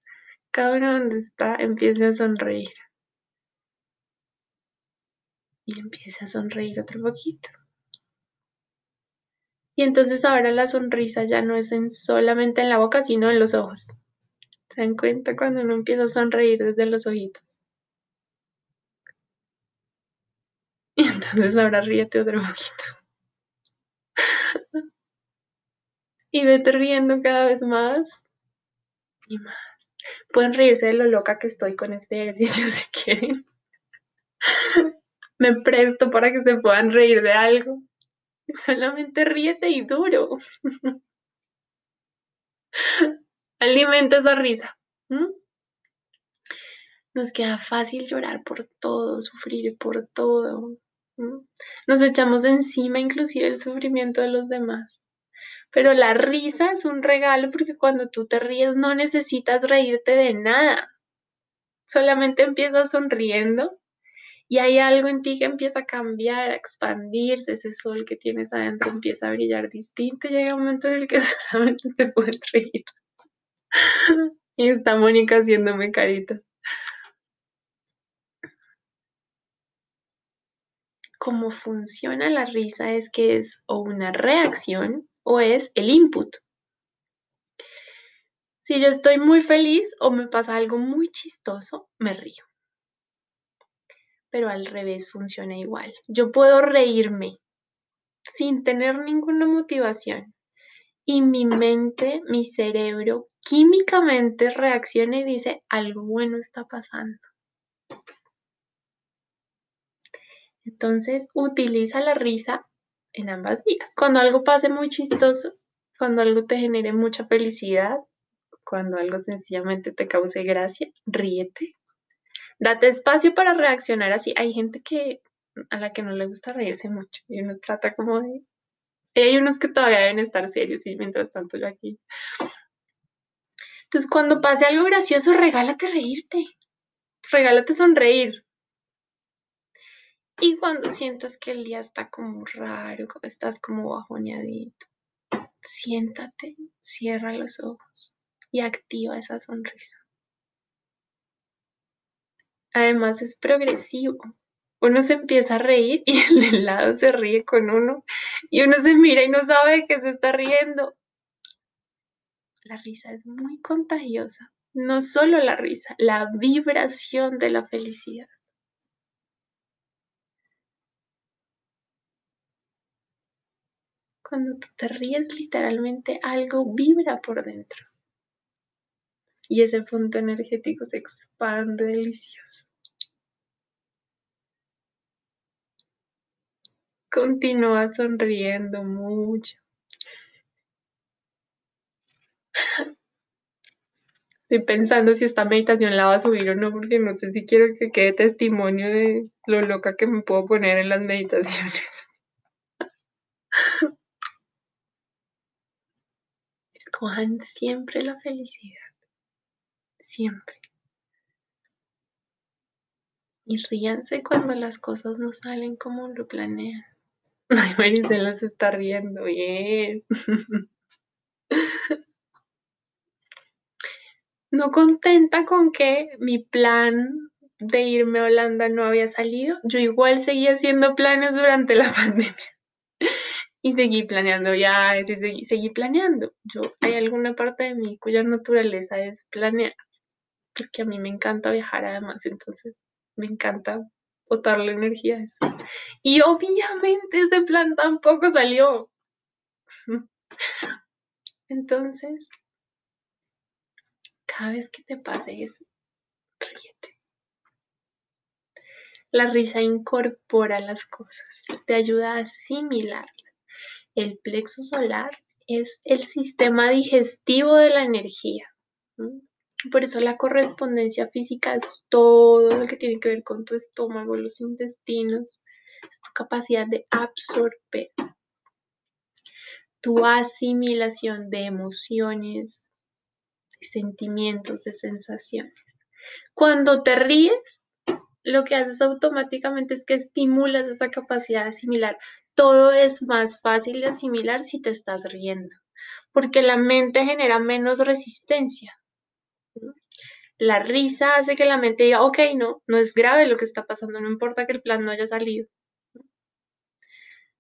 Cada 0.52 0.78
uno 0.78 0.94
donde 0.94 1.20
está 1.20 1.56
empieza 1.56 2.08
a 2.08 2.14
sonreír. 2.14 2.72
Y 5.66 5.82
empieza 5.82 6.24
a 6.24 6.28
sonreír 6.30 6.80
otro 6.80 7.02
poquito. 7.02 7.50
Y 9.76 9.84
entonces 9.84 10.24
ahora 10.26 10.52
la 10.52 10.68
sonrisa 10.68 11.24
ya 11.24 11.42
no 11.42 11.56
es 11.56 11.72
en 11.72 11.90
solamente 11.90 12.62
en 12.62 12.70
la 12.70 12.78
boca, 12.78 13.02
sino 13.02 13.32
en 13.32 13.40
los 13.40 13.54
ojos. 13.54 13.88
¿Se 14.70 14.82
dan 14.82 14.96
cuenta 14.96 15.36
cuando 15.36 15.62
uno 15.62 15.74
empieza 15.74 16.04
a 16.04 16.10
sonreír 16.10 16.64
desde 16.64 16.86
los 16.86 17.08
ojitos? 17.08 17.44
Y 20.96 21.08
entonces 21.08 21.58
ahora 21.58 21.82
ríete 21.82 22.22
otro 22.22 22.40
poquito. 22.40 22.84
Y 26.32 26.44
vete 26.46 26.72
riendo 26.72 27.22
cada 27.22 27.46
vez 27.46 27.62
más 27.62 28.24
y 29.28 29.38
más. 29.38 29.56
Pueden 30.32 30.54
reírse 30.54 30.88
de 30.88 30.94
lo 30.94 31.06
loca 31.06 31.40
que 31.40 31.48
estoy 31.48 31.76
con 31.76 31.94
este 31.94 32.24
ejercicio 32.24 32.66
si 32.70 32.86
quieren. 32.92 33.46
Me 35.38 35.62
presto 35.62 36.10
para 36.10 36.32
que 36.32 36.42
se 36.42 36.58
puedan 36.58 36.92
reír 36.92 37.22
de 37.22 37.34
algo. 37.34 37.82
Solamente 38.66 39.26
ríete 39.26 39.70
y 39.70 39.82
duro. 39.82 40.38
Alimenta 43.60 44.18
esa 44.18 44.36
risa. 44.36 44.78
Nos 47.14 47.32
queda 47.32 47.58
fácil 47.58 48.06
llorar 48.08 48.44
por 48.44 48.66
todo, 48.80 49.22
sufrir 49.22 49.78
por 49.78 50.08
todo. 50.14 50.78
Nos 51.88 52.02
echamos 52.02 52.44
encima 52.44 53.00
inclusive 53.00 53.48
el 53.48 53.56
sufrimiento 53.56 54.22
de 54.22 54.30
los 54.30 54.50
demás. 54.50 55.02
Pero 55.72 55.94
la 55.94 56.14
risa 56.14 56.72
es 56.72 56.86
un 56.86 57.04
regalo 57.04 57.52
porque 57.52 57.78
cuando 57.78 58.10
tú 58.10 58.26
te 58.26 58.40
ríes 58.40 58.76
no 58.76 58.96
necesitas 58.96 59.68
reírte 59.68 60.16
de 60.16 60.34
nada. 60.34 60.92
Solamente 61.88 62.44
empiezas 62.44 62.92
sonriendo 62.92 63.80
y 64.54 64.60
hay 64.60 64.78
algo 64.78 65.08
en 65.08 65.24
ti 65.24 65.40
que 65.40 65.46
empieza 65.46 65.80
a 65.80 65.86
cambiar, 65.86 66.52
a 66.52 66.56
expandirse, 66.56 67.54
ese 67.54 67.72
sol 67.72 68.06
que 68.06 68.16
tienes 68.16 68.54
adentro 68.54 68.92
empieza 68.92 69.28
a 69.28 69.32
brillar 69.32 69.68
distinto 69.68 70.28
y 70.28 70.34
llega 70.34 70.54
un 70.54 70.62
momento 70.62 70.90
en 70.90 70.94
el 70.98 71.08
que 71.08 71.20
solamente 71.52 71.90
te 71.98 72.12
puedes 72.12 72.40
reír. 72.54 72.84
y 74.56 74.70
está 74.70 74.96
Mónica 74.96 75.38
haciéndome 75.38 75.92
caritas. 75.92 76.48
Cómo 81.18 81.50
funciona 81.50 82.30
la 82.30 82.46
risa 82.46 82.94
es 82.94 83.10
que 83.10 83.38
es 83.38 83.64
o 83.66 83.80
una 83.80 84.12
reacción 84.12 85.10
o 85.24 85.40
es 85.40 85.72
el 85.74 85.90
input. 85.90 86.30
Si 88.62 88.80
yo 88.80 88.90
estoy 88.90 89.18
muy 89.18 89.42
feliz 89.42 89.90
o 90.00 90.12
me 90.12 90.28
pasa 90.28 90.56
algo 90.56 90.78
muy 90.78 91.10
chistoso, 91.10 91.90
me 91.98 92.14
río 92.14 92.53
pero 94.34 94.50
al 94.50 94.66
revés 94.66 95.12
funciona 95.12 95.56
igual. 95.56 95.94
Yo 96.08 96.32
puedo 96.32 96.60
reírme 96.64 97.38
sin 98.24 98.64
tener 98.64 98.98
ninguna 98.98 99.46
motivación 99.46 100.34
y 101.06 101.22
mi 101.22 101.46
mente, 101.46 102.24
mi 102.28 102.44
cerebro 102.44 103.28
químicamente 103.42 104.50
reacciona 104.50 105.20
y 105.20 105.24
dice, 105.24 105.62
algo 105.70 106.02
bueno 106.02 106.38
está 106.38 106.64
pasando. 106.64 107.20
Entonces, 110.66 111.28
utiliza 111.36 112.02
la 112.02 112.16
risa 112.16 112.66
en 113.12 113.30
ambas 113.30 113.64
vías. 113.64 113.94
Cuando 113.96 114.20
algo 114.20 114.44
pase 114.44 114.68
muy 114.68 114.90
chistoso, 114.90 115.54
cuando 116.00 116.24
algo 116.24 116.46
te 116.46 116.58
genere 116.58 116.92
mucha 116.92 117.28
felicidad, 117.28 117.98
cuando 118.64 118.98
algo 118.98 119.22
sencillamente 119.22 119.92
te 119.92 120.08
cause 120.08 120.42
gracia, 120.42 120.88
ríete 121.06 121.76
date 122.64 122.88
espacio 122.88 123.36
para 123.36 123.54
reaccionar 123.54 124.14
así. 124.14 124.34
Hay 124.38 124.54
gente 124.54 124.82
que 124.82 125.22
a 125.70 125.80
la 125.80 125.92
que 125.92 126.02
no 126.02 126.12
le 126.12 126.26
gusta 126.26 126.54
reírse 126.54 126.90
mucho 126.90 127.24
y 127.28 127.42
uno 127.42 127.58
trata 127.60 127.94
como 127.94 128.22
de... 128.22 128.42
Hay 129.16 129.38
unos 129.38 129.60
que 129.60 129.68
todavía 129.68 130.00
deben 130.00 130.20
estar 130.20 130.48
serios 130.50 130.88
y 130.88 130.96
mientras 130.96 131.32
tanto 131.32 131.58
yo 131.58 131.68
aquí. 131.68 132.00
Entonces, 133.84 134.10
cuando 134.10 134.42
pase 134.42 134.66
algo 134.66 134.86
gracioso, 134.86 135.34
regálate 135.34 135.88
reírte. 135.92 136.46
Regálate 137.32 137.74
sonreír. 137.74 138.44
Y 140.40 140.58
cuando 140.58 140.92
sientas 140.92 141.38
que 141.38 141.52
el 141.52 141.64
día 141.64 141.80
está 141.80 142.10
como 142.10 142.44
raro, 142.46 143.08
estás 143.22 143.60
como 143.60 143.92
bajoneadito, 143.92 144.88
siéntate, 145.62 146.56
cierra 146.82 147.34
los 147.34 147.60
ojos 147.60 148.16
y 148.52 148.62
activa 148.62 149.20
esa 149.20 149.38
sonrisa. 149.38 150.03
Además 152.74 153.22
es 153.22 153.36
progresivo. 153.36 154.18
Uno 154.82 155.04
se 155.04 155.14
empieza 155.14 155.56
a 155.56 155.60
reír 155.60 156.04
y 156.06 156.20
el 156.22 156.42
del 156.42 156.66
lado 156.66 156.96
se 156.96 157.12
ríe 157.12 157.46
con 157.46 157.70
uno 157.70 158.04
y 158.50 158.64
uno 158.64 158.76
se 158.82 158.96
mira 158.96 159.24
y 159.24 159.30
no 159.30 159.42
sabe 159.44 159.78
de 159.78 159.86
qué 159.88 160.02
se 160.02 160.10
está 160.10 160.32
riendo. 160.32 160.96
La 162.64 162.78
risa 162.78 163.12
es 163.14 163.26
muy 163.26 163.62
contagiosa. 163.62 164.52
No 164.74 165.02
solo 165.02 165.38
la 165.38 165.56
risa, 165.56 165.96
la 166.00 166.28
vibración 166.34 167.38
de 167.38 167.52
la 167.52 167.64
felicidad. 167.64 168.28
Cuando 174.28 174.58
tú 174.58 174.68
te 174.76 174.88
ríes, 174.88 175.32
literalmente 175.38 176.20
algo 176.24 176.74
vibra 176.74 177.22
por 177.22 177.44
dentro 177.44 177.93
y 179.50 179.62
ese 179.62 179.84
punto 179.84 180.20
energético 180.20 180.86
se 180.86 180.98
expande 180.98 181.86
delicioso. 181.86 182.66
Continúa 187.10 187.90
sonriendo 187.90 188.84
mucho. 188.84 189.58
Estoy 194.50 194.66
pensando 194.66 195.14
si 195.14 195.26
esta 195.26 195.46
meditación 195.46 195.96
la 195.98 196.06
va 196.08 196.16
a 196.16 196.20
subir 196.20 196.50
o 196.50 196.56
no, 196.56 196.72
porque 196.72 197.00
no 197.00 197.14
sé 197.16 197.32
si 197.32 197.46
quiero 197.46 197.68
que 197.78 197.92
quede 197.92 198.14
testimonio 198.14 198.88
de 198.88 199.24
lo 199.48 199.62
loca 199.62 199.96
que 199.96 200.08
me 200.08 200.22
puedo 200.22 200.46
poner 200.46 200.78
en 200.78 200.90
las 200.90 201.02
meditaciones. 201.02 201.84
Escojan 206.76 207.40
siempre 207.42 208.04
la 208.04 208.16
felicidad 208.20 208.93
siempre. 210.14 210.56
Y 213.46 213.58
ríanse 213.70 214.24
cuando 214.24 214.54
las 214.56 214.80
cosas 214.80 215.18
no 215.20 215.34
salen 215.34 215.76
como 215.76 216.08
lo 216.08 216.28
planean. 216.28 216.84
Ay, 217.50 217.74
Maricela 217.78 218.36
se 218.36 218.48
está 218.48 218.72
riendo 218.72 219.26
bien. 219.26 220.04
No 224.52 224.70
contenta 224.70 225.46
con 225.46 225.72
que 225.72 226.10
mi 226.20 226.38
plan 226.38 227.32
de 227.58 227.82
irme 227.82 228.20
a 228.20 228.26
Holanda 228.26 228.70
no 228.70 228.84
había 228.86 229.08
salido, 229.08 229.58
yo 229.64 229.80
igual 229.80 230.20
seguí 230.20 230.48
haciendo 230.48 230.94
planes 230.94 231.34
durante 231.34 231.74
la 231.74 231.86
pandemia. 231.96 232.36
Y 233.64 233.74
seguí 233.74 234.04
planeando 234.04 234.54
ya, 234.54 234.96
seguí, 235.08 235.44
seguí 235.44 235.72
planeando. 235.72 236.34
Yo, 236.44 236.62
hay 236.82 236.94
alguna 236.94 237.34
parte 237.34 237.64
de 237.64 237.74
mí 237.74 237.98
cuya 237.98 238.22
naturaleza 238.22 239.00
es 239.00 239.26
planear 239.32 239.74
porque 240.56 240.84
a 240.84 240.86
mí 240.86 241.00
me 241.00 241.10
encanta 241.10 241.52
viajar 241.52 241.86
además, 241.86 242.26
entonces 242.26 242.80
me 243.16 243.26
encanta 243.26 243.88
botarle 244.26 244.72
energía 244.72 245.18
a 245.18 245.24
eso. 245.24 245.38
Y 246.02 246.22
obviamente 246.22 247.20
ese 247.20 247.42
plan 247.44 247.76
tampoco 247.76 248.30
salió. 248.32 248.90
Entonces, 251.50 252.30
cada 254.26 254.54
vez 254.54 254.70
que 254.70 254.84
te 254.84 254.98
pase 254.98 255.44
eso, 255.44 255.64
ríete. 256.40 256.98
La 259.12 259.30
risa 259.30 259.62
incorpora 259.62 260.60
las 260.60 260.86
cosas, 260.86 261.44
te 261.68 261.76
ayuda 261.76 262.16
a 262.16 262.22
asimilar. 262.22 263.06
El 263.94 264.18
plexo 264.18 264.64
solar 264.64 265.12
es 265.46 265.82
el 265.84 266.02
sistema 266.02 266.72
digestivo 266.72 267.56
de 267.56 267.70
la 267.70 267.84
energía. 267.84 268.48
Por 269.72 269.84
eso 269.84 270.00
la 270.00 270.18
correspondencia 270.18 271.08
física 271.08 271.56
es 271.56 271.86
todo 271.90 272.58
lo 272.58 272.68
que 272.68 272.76
tiene 272.76 273.00
que 273.00 273.10
ver 273.10 273.24
con 273.24 273.46
tu 273.46 273.56
estómago, 273.56 274.16
los 274.16 274.42
intestinos, 274.42 275.40
es 275.90 276.02
tu 276.02 276.12
capacidad 276.14 276.68
de 276.68 276.86
absorber, 276.92 277.92
tu 279.82 280.06
asimilación 280.06 281.30
de 281.30 281.46
emociones, 281.46 282.68
de 283.62 283.68
sentimientos, 283.68 284.64
de 284.64 284.74
sensaciones. 284.74 285.54
Cuando 286.34 286.84
te 286.84 286.96
ríes, 286.96 287.66
lo 288.24 288.44
que 288.44 288.56
haces 288.56 288.82
automáticamente 288.82 289.74
es 289.74 289.86
que 289.86 289.96
estimulas 289.96 290.70
esa 290.70 290.90
capacidad 290.90 291.44
de 291.44 291.50
asimilar. 291.50 291.98
Todo 292.36 292.72
es 292.72 293.02
más 293.04 293.40
fácil 293.42 293.82
de 293.82 293.88
asimilar 293.88 294.44
si 294.44 294.62
te 294.62 294.70
estás 294.70 295.04
riendo, 295.04 295.56
porque 296.12 296.42
la 296.42 296.58
mente 296.58 297.06
genera 297.06 297.40
menos 297.40 297.80
resistencia. 297.80 298.74
La 300.44 300.60
risa 300.60 301.16
hace 301.16 301.38
que 301.38 301.46
la 301.46 301.58
mente 301.58 301.86
diga, 301.86 302.02
ok, 302.02 302.20
no, 302.36 302.62
no 302.68 302.78
es 302.78 302.96
grave 302.96 303.28
lo 303.28 303.38
que 303.38 303.46
está 303.46 303.64
pasando, 303.64 304.02
no 304.02 304.10
importa 304.10 304.46
que 304.46 304.52
el 304.52 304.62
plan 304.62 304.84
no 304.84 304.92
haya 304.92 305.08
salido. 305.08 305.48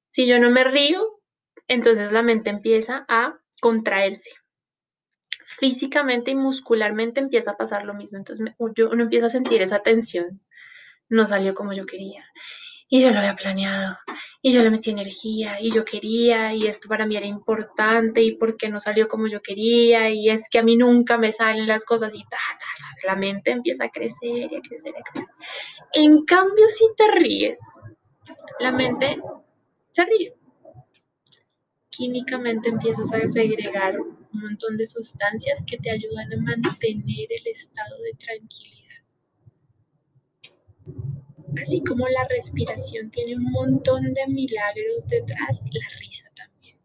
Si 0.09 0.25
yo 0.25 0.39
no 0.39 0.49
me 0.49 0.63
río, 0.63 1.19
entonces 1.67 2.13
la 2.13 2.23
mente 2.23 2.49
empieza 2.49 3.05
a 3.09 3.37
contraerse. 3.59 4.29
Físicamente 5.43 6.31
y 6.31 6.35
muscularmente 6.35 7.19
empieza 7.19 7.51
a 7.51 7.57
pasar 7.57 7.83
lo 7.83 7.93
mismo. 7.93 8.19
Entonces 8.19 8.55
yo, 8.73 8.89
uno 8.89 9.03
empieza 9.03 9.27
a 9.27 9.31
sentir 9.31 9.61
esa 9.61 9.79
tensión. 9.79 10.39
No 11.09 11.27
salió 11.27 11.53
como 11.53 11.73
yo 11.73 11.85
quería 11.85 12.25
y 12.93 13.01
yo 13.01 13.09
lo 13.09 13.17
había 13.17 13.35
planeado 13.35 13.97
y 14.39 14.51
yo 14.51 14.61
le 14.61 14.69
metí 14.69 14.91
energía 14.91 15.59
y 15.59 15.71
yo 15.71 15.83
quería 15.83 16.53
y 16.53 16.67
esto 16.67 16.87
para 16.87 17.07
mí 17.07 17.17
era 17.17 17.25
importante 17.25 18.21
y 18.21 18.35
porque 18.35 18.69
no 18.69 18.79
salió 18.79 19.07
como 19.07 19.25
yo 19.25 19.41
quería 19.41 20.11
y 20.11 20.29
es 20.29 20.47
que 20.47 20.59
a 20.59 20.63
mí 20.63 20.75
nunca 20.77 21.17
me 21.17 21.31
salen 21.31 21.65
las 21.65 21.85
cosas 21.85 22.13
y 22.13 22.23
la 23.03 23.15
mente 23.15 23.49
empieza 23.49 23.85
a 23.85 23.89
crecer 23.89 24.51
y 24.51 24.55
a 24.57 24.61
crecer 24.61 24.93
y 24.95 24.99
a 24.99 25.11
crecer. 25.11 25.27
En 25.93 26.23
cambio, 26.23 26.67
si 26.67 26.85
te 26.95 27.09
ríes, 27.09 27.81
la 28.59 28.71
mente 28.71 29.19
se 29.89 30.05
ríe. 30.05 30.35
Químicamente 31.89 32.69
empiezas 32.69 33.11
a 33.11 33.25
segregar 33.25 33.99
un 33.99 34.39
montón 34.39 34.77
de 34.77 34.85
sustancias 34.85 35.63
que 35.65 35.79
te 35.79 35.89
ayudan 35.89 36.31
a 36.31 36.37
mantener 36.37 37.27
el 37.31 37.47
estado 37.47 37.97
de 38.03 38.13
tranquilidad 38.23 38.83
Así 41.61 41.83
como 41.83 42.07
la 42.07 42.27
respiración 42.27 43.11
tiene 43.11 43.35
un 43.35 43.51
montón 43.51 44.13
de 44.13 44.27
milagros 44.27 45.07
detrás, 45.07 45.61
la 45.71 45.99
risa 45.99 46.29
también. 46.35 46.77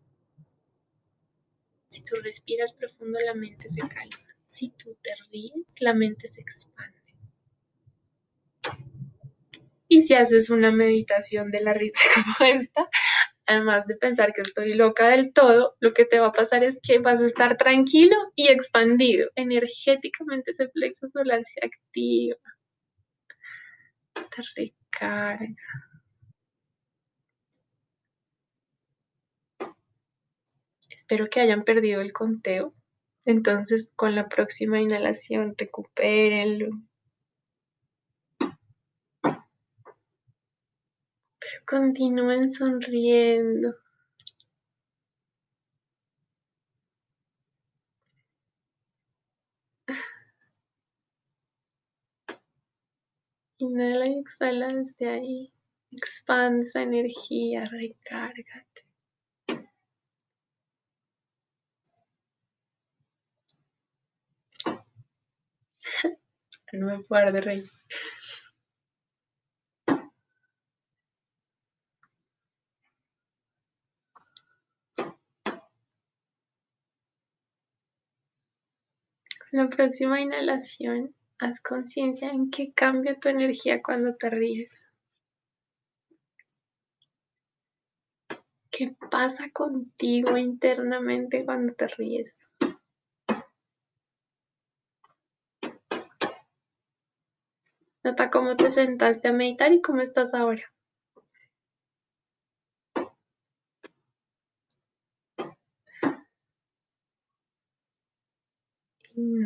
Si 1.91 2.03
tú 2.03 2.17
respiras 2.23 2.73
profundo, 2.73 3.19
la 3.21 3.35
mente 3.35 3.69
se 3.69 3.81
calma. 3.81 4.17
Si 4.47 4.71
tú 4.71 4.97
te 5.03 5.11
ríes, 5.31 5.81
la 5.81 5.95
mente 5.95 6.29
se 6.29 6.41
expande. 6.41 6.99
Y 9.89 10.03
si 10.03 10.15
haces 10.15 10.51
una 10.51 10.71
meditación 10.71 11.51
de 11.51 11.63
la 11.63 11.73
risa 11.73 12.01
como 12.39 12.51
esta, 12.51 12.89
además 13.47 13.87
de 13.87 13.97
pensar 13.97 14.35
que 14.35 14.43
estoy 14.43 14.73
loca 14.73 15.09
del 15.09 15.33
todo, 15.33 15.77
lo 15.81 15.95
que 15.95 16.05
te 16.05 16.21
va 16.21 16.27
a 16.27 16.33
pasar 16.33 16.63
es 16.63 16.79
que 16.81 16.99
vas 16.99 17.21
a 17.21 17.27
estar 17.27 17.57
tranquilo 17.57 18.17
y 18.35 18.49
expandido. 18.49 19.31
Energéticamente 19.35 20.51
ese 20.51 20.69
plexo 20.69 21.09
solar 21.09 21.41
se 21.45 21.65
activa 21.65 22.37
te 24.31 24.43
recarga. 24.57 25.57
Espero 30.91 31.29
que 31.31 31.41
hayan 31.41 31.65
perdido 31.65 32.01
el 32.03 32.13
conteo. 32.13 32.75
Entonces, 33.25 33.91
con 33.97 34.15
la 34.15 34.29
próxima 34.29 34.81
inhalación, 34.81 35.55
recupérenlo. 35.57 36.69
Pero 41.41 41.63
continúen 41.67 42.53
sonriendo. 42.53 43.75
Inhala 53.61 54.07
y 54.07 54.18
exhala 54.29 54.69
desde 54.69 55.09
ahí. 55.09 55.53
Expande 55.91 56.67
esa 56.67 56.83
energía, 56.83 57.65
recárgate. 57.65 58.85
No 66.73 66.87
me 66.87 67.03
puedo 67.03 67.33
de 67.33 67.41
reír. 67.41 67.71
Con 79.51 79.61
la 79.61 79.69
próxima 79.71 80.21
inhalación 80.21 81.15
Haz 81.41 81.61
conciencia 81.61 82.31
en 82.31 82.51
qué 82.51 82.73
cambia 82.73 83.17
tu 83.17 83.29
energía 83.29 83.81
cuando 83.81 84.17
te 84.17 84.29
ríes. 84.29 84.85
¿Qué 88.73 88.97
pasa 89.11 89.49
contigo 89.53 90.37
internamente 90.37 91.45
cuando 91.45 91.75
te 91.75 91.87
ríes? 91.87 92.37
Nota 98.03 98.31
cómo 98.31 98.57
te 98.57 98.73
sentaste 98.73 99.29
a 99.29 99.33
meditar 99.33 99.73
y 99.73 99.81
cómo 99.81 100.01
estás 100.01 100.35
ahora. 100.35 100.65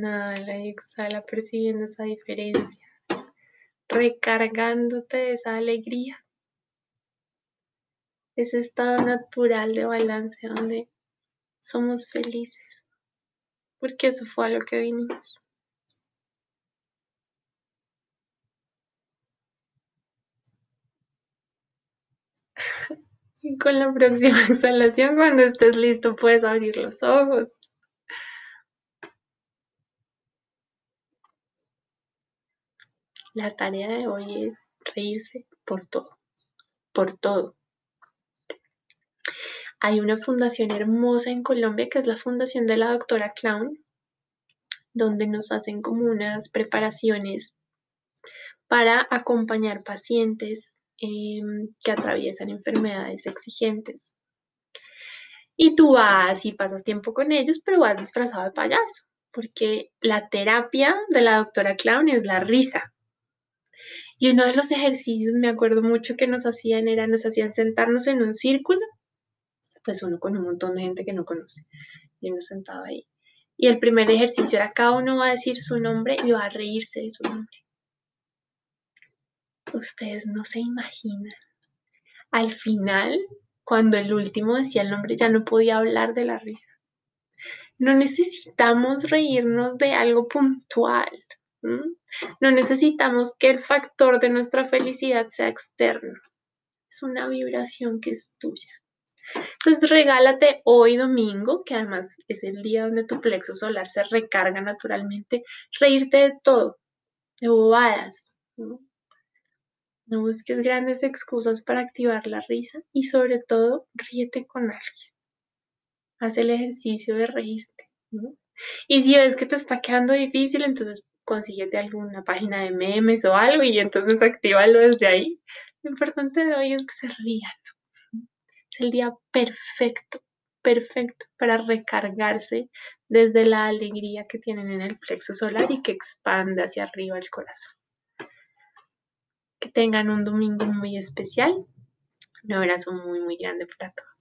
Inhala 0.03 0.59
y 0.59 0.69
exhala 0.71 1.23
percibiendo 1.25 1.85
esa 1.85 2.03
diferencia, 2.03 2.89
recargándote 3.89 5.17
de 5.17 5.33
esa 5.35 5.55
alegría, 5.57 6.27
ese 8.35 8.59
estado 8.59 9.01
natural 9.07 9.77
de 9.77 9.85
balance 9.85 10.49
donde 10.49 10.89
somos 11.61 12.11
felices, 12.11 12.85
porque 13.79 14.09
eso 14.09 14.27
fue 14.27 14.47
a 14.47 14.49
lo 14.59 14.65
que 14.65 14.81
vinimos. 14.81 15.41
Y 23.45 23.57
con 23.59 23.79
la 23.79 23.93
próxima 23.93 24.41
exhalación, 24.49 25.15
cuando 25.17 25.43
estés 25.43 25.77
listo, 25.77 26.17
puedes 26.17 26.43
abrir 26.45 26.77
los 26.79 27.03
ojos. 27.05 27.62
La 33.35 33.57
tarea 33.57 33.89
de 33.89 34.07
hoy 34.09 34.45
es 34.45 34.61
reírse 34.95 35.47
por 35.65 35.87
todo, 35.87 36.19
por 36.93 37.17
todo. 37.17 37.57
Hay 39.81 40.01
una 40.01 40.19
fundación 40.19 40.71
hermosa 40.71 41.31
en 41.31 41.43
Colombia 41.43 41.89
que 41.91 41.99
es 41.99 42.07
la 42.07 42.19
fundación 42.19 42.67
de 42.67 42.77
la 42.77 42.93
doctora 42.93 43.33
Clown, 43.33 43.83
donde 44.93 45.27
nos 45.27 45.51
hacen 45.51 45.81
como 45.81 46.05
unas 46.05 46.51
preparaciones 46.51 47.55
para 48.69 49.07
acompañar 49.11 49.83
pacientes 49.83 50.77
em, 50.99 51.75
que 51.83 51.93
atraviesan 51.93 52.51
enfermedades 52.51 53.25
exigentes. 53.25 54.15
Y 55.57 55.75
tú 55.75 55.95
vas 55.95 56.45
y 56.45 56.53
pasas 56.53 56.85
tiempo 56.85 57.15
con 57.15 57.33
ellos, 57.33 57.61
pero 57.65 57.81
vas 57.81 57.97
disfrazado 57.97 58.45
de 58.45 58.53
payaso, 58.53 59.05
porque 59.31 59.91
la 60.03 60.29
terapia 60.29 60.97
de 61.09 61.23
la 61.23 61.39
doctora 61.39 61.77
Clown 61.77 62.11
es 62.11 62.25
la 62.25 62.41
risa. 62.41 62.93
Y 64.19 64.31
uno 64.31 64.45
de 64.45 64.55
los 64.55 64.71
ejercicios, 64.71 65.35
me 65.35 65.49
acuerdo 65.49 65.83
mucho 65.83 66.17
que 66.17 66.27
nos 66.27 66.45
hacían, 66.45 66.89
era, 66.89 67.07
nos 67.07 67.25
hacían 67.27 67.53
sentarnos 67.53 68.07
en 68.07 68.23
un 68.23 68.35
círculo, 68.35 68.81
pues 69.85 70.03
uno 70.03 70.19
con 70.19 70.37
un 70.37 70.45
montón 70.45 70.75
de 70.75 70.83
gente 70.83 71.05
que 71.05 71.13
no 71.13 71.25
conoce, 71.25 71.63
y 72.21 72.31
uno 72.31 72.41
sentado 72.41 72.85
ahí. 72.85 73.07
Y 73.57 73.69
el 73.69 73.79
primer 73.79 74.11
ejercicio 74.11 74.59
era 74.59 74.73
cada 74.73 74.93
uno 74.93 75.17
va 75.17 75.29
a 75.29 75.33
decir 75.33 75.61
su 75.61 75.79
nombre 75.79 76.17
y 76.25 76.33
va 76.33 76.45
a 76.45 76.51
reírse 76.51 77.01
de 77.01 77.11
su 77.11 77.23
nombre. 77.25 77.57
Ustedes 79.73 80.27
no 80.27 80.45
se 80.45 80.61
imaginan. 80.61 81.33
Al 82.31 82.53
final, 82.53 83.19
cuando 83.65 83.99
el 83.99 84.13
último 84.13 84.57
decía 84.57 84.83
el 84.83 84.91
nombre, 84.91 85.17
ya 85.17 85.29
no 85.29 85.45
podía 85.45 85.79
hablar 85.79 86.15
de 86.15 86.25
la 86.25 86.39
risa. 86.39 86.69
No 87.79 87.95
necesitamos 87.95 89.11
reírnos 89.11 89.79
de 89.79 89.93
algo 89.93 90.29
puntual 90.29 91.11
No 91.63 92.51
necesitamos 92.51 93.35
que 93.39 93.51
el 93.51 93.61
factor 93.61 94.19
de 94.19 94.29
nuestra 94.29 94.67
felicidad 94.67 95.29
sea 95.29 95.49
externo. 95.49 96.15
Es 96.91 97.03
una 97.03 97.29
vibración 97.29 98.01
que 98.01 98.11
es 98.11 98.35
tuya. 98.39 98.69
Entonces 99.35 99.89
regálate 99.89 100.61
hoy 100.65 100.97
domingo, 100.97 101.65
que 101.65 101.75
además 101.75 102.17
es 102.29 102.43
el 102.45 102.63
día 102.63 102.85
donde 102.85 103.05
tu 103.05 103.21
plexo 103.21 103.55
solar 103.55 103.89
se 103.89 104.03
recarga 104.05 104.61
naturalmente, 104.61 105.45
reírte 105.81 106.17
de 106.19 106.33
todo, 106.43 106.79
de 107.41 107.49
bobadas. 107.49 108.31
¿no? 108.57 108.81
busques 110.07 110.59
grandes 110.59 111.03
excusas 111.03 111.63
para 111.63 111.81
activar 111.81 112.27
la 112.27 112.41
risa 112.47 112.83
y 112.93 113.05
sobre 113.05 113.41
todo 113.41 113.89
ríete 113.95 114.47
con 114.47 114.65
alguien. 114.65 115.13
Haz 116.19 116.37
el 116.37 116.51
ejercicio 116.51 117.15
de 117.15 117.27
reírte. 117.27 117.89
Y 118.89 119.03
si 119.03 119.17
ves 119.17 119.37
que 119.37 119.47
te 119.47 119.57
está 119.57 119.81
quedando 119.81 120.13
difícil, 120.13 120.63
entonces 120.65 121.03
consíguete 121.25 121.79
alguna 121.79 122.25
página 122.25 122.63
de 122.63 122.71
memes 122.71 123.25
o 123.25 123.35
algo 123.35 123.63
y 123.63 123.79
entonces 123.79 124.21
actívalo 124.23 124.81
desde 124.81 125.07
ahí. 125.07 125.41
Lo 125.83 125.91
importante 125.91 126.45
de 126.45 126.55
hoy 126.55 126.73
es 126.75 126.87
que 126.87 126.95
se 126.95 127.15
rían. 127.23 127.53
Es 128.71 128.81
el 128.81 128.91
día 128.91 129.13
perfecto, 129.31 130.23
perfecto 130.63 131.27
para 131.39 131.59
recargarse 131.59 132.71
desde 133.09 133.45
la 133.45 133.67
alegría 133.67 134.27
que 134.29 134.39
tienen 134.39 134.71
en 134.71 134.81
el 134.81 134.99
plexo 134.99 135.35
solar 135.35 135.71
y 135.71 135.83
que 135.83 135.93
expande 135.93 136.63
hacia 136.63 136.85
arriba 136.85 137.19
el 137.19 137.29
corazón. 137.31 137.73
Que 139.61 139.69
tengan 139.71 140.11
un 140.11 140.25
domingo 140.25 140.67
muy 140.67 140.97
especial. 140.97 141.67
Un 142.45 142.53
abrazo 142.53 142.93
muy, 142.93 143.21
muy 143.21 143.37
grande 143.37 143.67
para 143.67 143.93
todos. 143.93 144.12